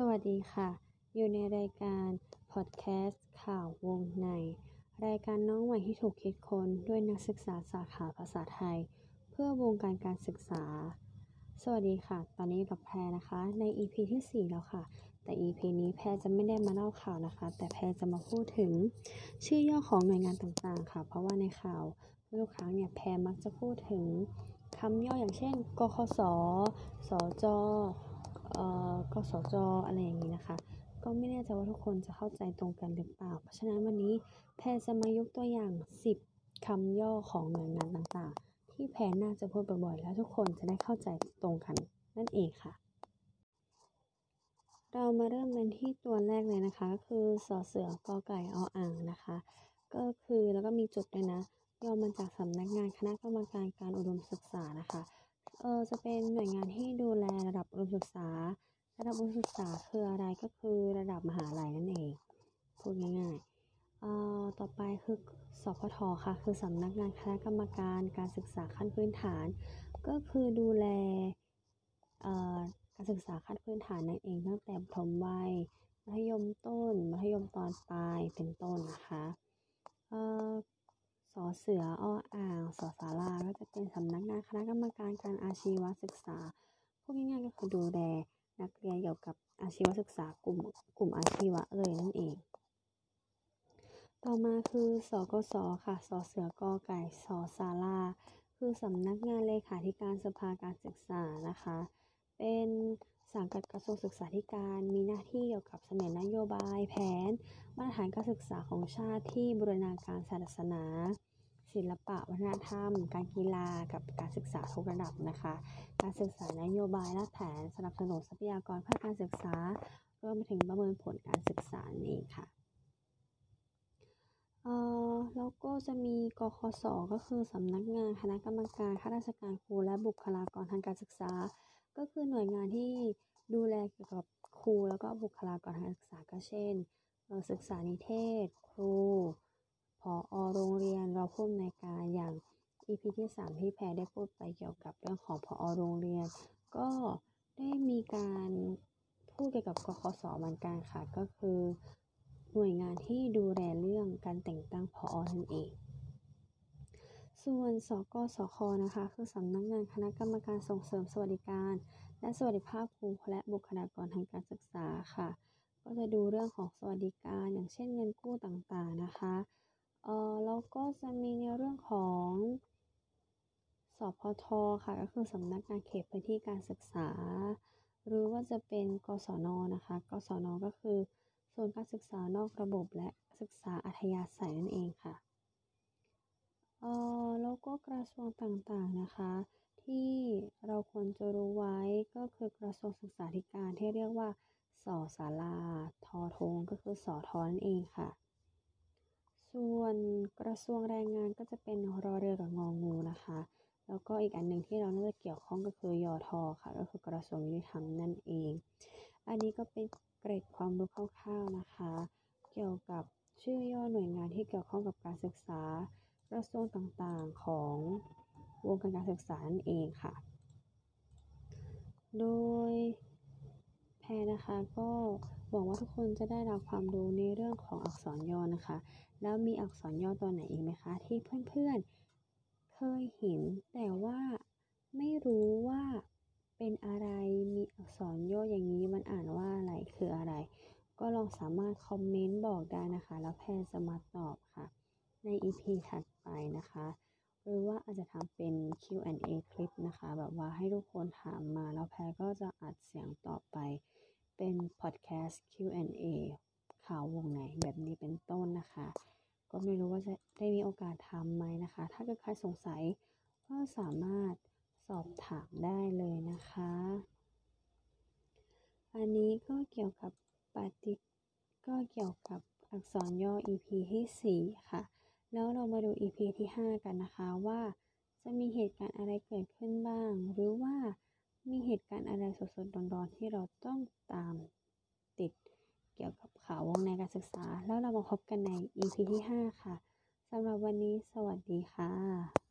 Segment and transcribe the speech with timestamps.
[0.00, 0.68] สวัสดีค่ะ
[1.14, 2.08] อยู่ในรายการ
[2.52, 4.28] พอดแคสต์ข่าววงใน
[5.06, 8.78] รายการน้องใหม่ที่ถูกคิดค้นด้วยนักศึกษาสาขาภาษาไทย
[9.30, 10.64] เพื่อวงการการศึกษา
[11.62, 14.82] สวัสดีค่ะ ตอนนี้กับแพรนะคะ ใน EP ที่ 4 แล้วค่ะ
[15.24, 18.72] แต่ EP นี้แพรจะไม่ได้มาเล่าข่าวนะคะ แต่แพรจะมาพูดถึง
[19.44, 21.84] ชื่อย่อของหน่วยงานต่างๆ ค่ะ เพราะว่าในข่าว
[22.26, 24.04] ทุกครั้งเนี่ยแพรมักจะพูดถึง
[24.78, 26.20] คำย่ออย่างเช่น กคส
[27.08, 27.10] ส
[27.42, 27.44] จ
[29.12, 29.54] กสจ
[29.86, 30.56] อะไรอย่างนี้นะคะ
[31.04, 34.14] ก็ไม่แน่ใจว่าทุกคนจะเข้าใจตรงกันหรือเปล่า เพราะฉะนั้นวันนี้
[34.58, 35.72] แพรจะมายกตัวอย่าง
[36.14, 41.08] 10คำย่อของหน่วยงานต่างๆ ที่แพรน่าจะพูดบ่อยๆ แล้วทุกคนจะได้เข้าใจ
[41.42, 41.76] ตรงกัน
[42.16, 42.72] นั่นเองค่ะ
[44.92, 49.36] เรามาเริ่มกันที่ตัวแรกเลยนะคะก็คือสอเสือกอไก่ออ่างนะคะ
[49.94, 51.40] ก็คือแล้วก็มีจุดด้วยนะ
[51.84, 55.02] ย่อมาจากสำนักงานคณะกรรมการการอุดมศึกษานะคะ
[55.60, 58.28] เออจะเป็นหน่วยงานที่ดูแลระดับอุดมศึกษา
[58.98, 62.10] ระดับอุดมศึกษาคืออะไรก็คือระดับมหาลัยนั่นเอง
[62.78, 65.18] พูดง่ายๆเอ่อต่อไปคือ
[65.62, 69.46] สพทค่ะ คือสำนักงานคณะกรรมการการศึกษาขั้นพื้นฐาน
[70.08, 70.86] ก็คือดูแล
[72.22, 72.58] เอ่อ
[72.94, 75.52] การศึกษาขั้นพื้นฐานนั่นเองตั้งแต่ประถมวัย
[76.04, 79.24] มัธยมต้น มัธยมตอนปลายเป็นต้นนะคะ
[80.08, 80.20] เอ่
[80.50, 80.52] อ
[81.38, 86.38] สอเสืออ้ออ่างสอสาราก็จะเป็นสำนักงานคณะกรรมการการอาชีวศึกษา
[87.02, 88.00] พูดง่ายๆก็คือดูแล
[88.60, 90.58] นักเรียนเกี่ยวกับอาชีวศึกษากลุ่ม
[90.98, 92.34] กลุ่มอาชีวะเลยนั่นเอง
[94.24, 97.98] ต่อมาคือสกสค่ะสอเสือกอไก่สอศาลา
[98.56, 101.78] คือสำนักงานเลขาธิการสภาการศึกษานะคะ
[102.38, 102.68] เป็น
[103.34, 106.94] สังกัดกระทรวงศึกษาธิการมีหน้าที่เกี่ยวกับเสนอนโยบายแผ
[107.28, 107.30] น
[107.76, 110.84] มาตรฐานการศึกษาของชาติที่บูรณาการศาสนา
[111.76, 115.54] ศิลปะวัฒนธรรม การกีฬากับการศึกษาทุกระดับนะคะ
[116.02, 119.56] การศึกษานโยบายและแผนสนับสนุนทรัพยากรเพื่อการศึกษา
[120.22, 122.44] รวมไปถึงประเมินผลการศึกษานี่ค่ะ
[124.62, 124.74] เอ่
[125.12, 131.32] อแล้วก็จะมีกคสก็คือสำนักงานคณะกรรมการข้าราชการครูและบุคลากรทางการศึกษา
[131.96, 132.92] ก็คือหน่วยงานที่
[133.54, 134.24] ดูแลเกี่ยวกับ
[134.60, 136.74] ครูแล้วก็บุคลากรทางการศึกษาก็เช่น
[137.50, 138.10] ศึกษานิเท
[138.44, 138.94] ศ ครู
[140.06, 142.32] ผอโรงเรียนเราผู้อำนการอย่าง
[142.88, 146.26] EP ที่3ที่แพรได้พูดไปเกี่ยวกับเรื่องของผอโรงเรียน
[146.76, 146.88] ก็
[147.56, 148.50] ได้มีการ
[149.32, 151.58] พูดเกี่ยวกับกคสเหมือนกันค่ะ ก็คือ
[152.52, 155.70] หน่วยงานที่ดูแลเรื่องการแต่งตั้งผอนั่นเอง
[157.42, 161.74] ส่วนสกสคนะคะ คือสำนักงานคณะกรรมการส่งเสริมสวัสดิการ
[162.20, 165.28] และสวัสดิภาพครูและบุคลากรทางการศึกษาค่ะ
[165.82, 169.34] ก็จะดูเรื่องของสวัสดิการอย่างเช่นเงินกู้ต่างๆนะคะ
[170.08, 172.30] เออแล้วก็จะมีในเรื่องของ
[173.98, 174.46] สพท
[174.84, 177.08] ค่ะ ก็คือสำนักงานเขตพื้นที่การศึกษา
[178.06, 180.98] หรือว่าจะเป็นกศนนะคะ กศนก็คือ
[181.54, 183.08] ส่วนการศึกษานอกระบบและ
[183.40, 185.14] ศึกษาอัธยาศัยนั่นเองค่ะ
[186.80, 186.92] เอ่
[187.26, 189.32] อแล้วก็กระทรวงต่างๆนะคะ
[189.82, 190.10] ที่
[190.66, 191.78] เราควรจะรู้ไว้
[192.16, 194.28] ก็คือกระทรวงศึกษาธิการที่เรียกว่า
[194.84, 195.56] สอศาลา
[196.06, 198.08] ทอทงก็คือสอทอนั่นเองค่ะ
[199.52, 199.96] ส่วน
[200.40, 203.38] กระทรวงแรงงานก็จะเป็นรอเรือกับงองูนะคะ
[203.88, 208.52] แล้วก็อีกอันหนึ่งที่เราน่าจะเกี่ยวข้องก็คือยอทอค่ะ ก็คือกระทรวงยุติธรรมนั่นเอง
[209.28, 209.84] อันนี้ก็เป็น
[210.20, 210.88] เกร็ดความรู้
[211.20, 211.92] คร่าวๆนะคะ
[212.52, 213.02] เกี่ยวกับ
[213.42, 215.62] ชื่อย่อหน่วยงานที่เกี่ยวข้องกับการศึกษา
[216.30, 217.76] กระทรวงต่างๆของ
[218.66, 220.14] วงการการศึกษานั่นเองค่ะ
[222.18, 222.26] โด
[222.70, 222.72] ย
[224.08, 224.88] แพรนะคะ ก็
[225.50, 228.76] หวังว่าทุกคนจะได้รับความรู้ในเรื่องของอักษรย่อนะคะ
[229.22, 231.18] แล้วมีอักษรย่อตัวไหนอีกไหมคะ ที่
[231.48, 233.40] เพื่อนๆเคยเห็น
[233.72, 234.20] แต่ว่า
[234.96, 235.82] ไม่รู้ว่า
[236.56, 237.08] เป็นอะไร
[237.54, 240.34] มีอักษรย่ออย่างนี้มันอ่านว่าอะไรคืออะไร
[240.98, 244.66] ก็ลองสามารถคอมเมนต์บอกได้นะคะ แล้วแพรจะมาตอบค่ะ
[245.24, 246.28] ใน EP ถัดไป
[246.58, 246.86] นะคะ
[247.48, 253.58] หรือว่าอาจจะทำเป็น Q&A คลิปนะคะ แบบว่าให้ทุกคนถามมา แล้วแพรก็จะอัดเสียงตอบไป
[254.36, 256.04] เป็นพอดแคสต์ Q&A
[256.86, 258.86] ข่าววงไหนแบบนี้เป็นต้นนะคะ
[259.50, 262.82] ก็ไม่รู้ว่าจะได้มีโอกาสทำไหมนะคะ ถ้าเกิดใครสงสัย
[263.48, 264.34] ก็สามารถ
[264.88, 266.72] สอบถามได้เลยนะคะ
[268.94, 270.12] อันนี้ก็เกี่ยวกับ
[270.54, 270.94] ปฏิ
[271.66, 272.40] ก็เกี่ยวกับ
[272.70, 274.82] อักษรย่อ EP ที่ 4 ค่ะ
[275.32, 277.60] แล้วเรามาดู EP ที่ 5 กันนะคะว่า
[278.22, 280.74] จะมีเหตุการณ์อะไรเกิดขึ้นบ้าง หรือว่า
[281.48, 283.78] มีเหตุการณ์อะไรสดๆร้อนๆที่เราต้อง
[284.12, 284.34] ตาม
[285.18, 285.32] ติด
[285.94, 289.74] เกี่ยวกับข่าววงในการศึกษา แล้วเรามาพบกันใน EP ที่ 5 ค่ะ
[290.30, 292.45] สำหรับวันนี้สวัสดีค่ะ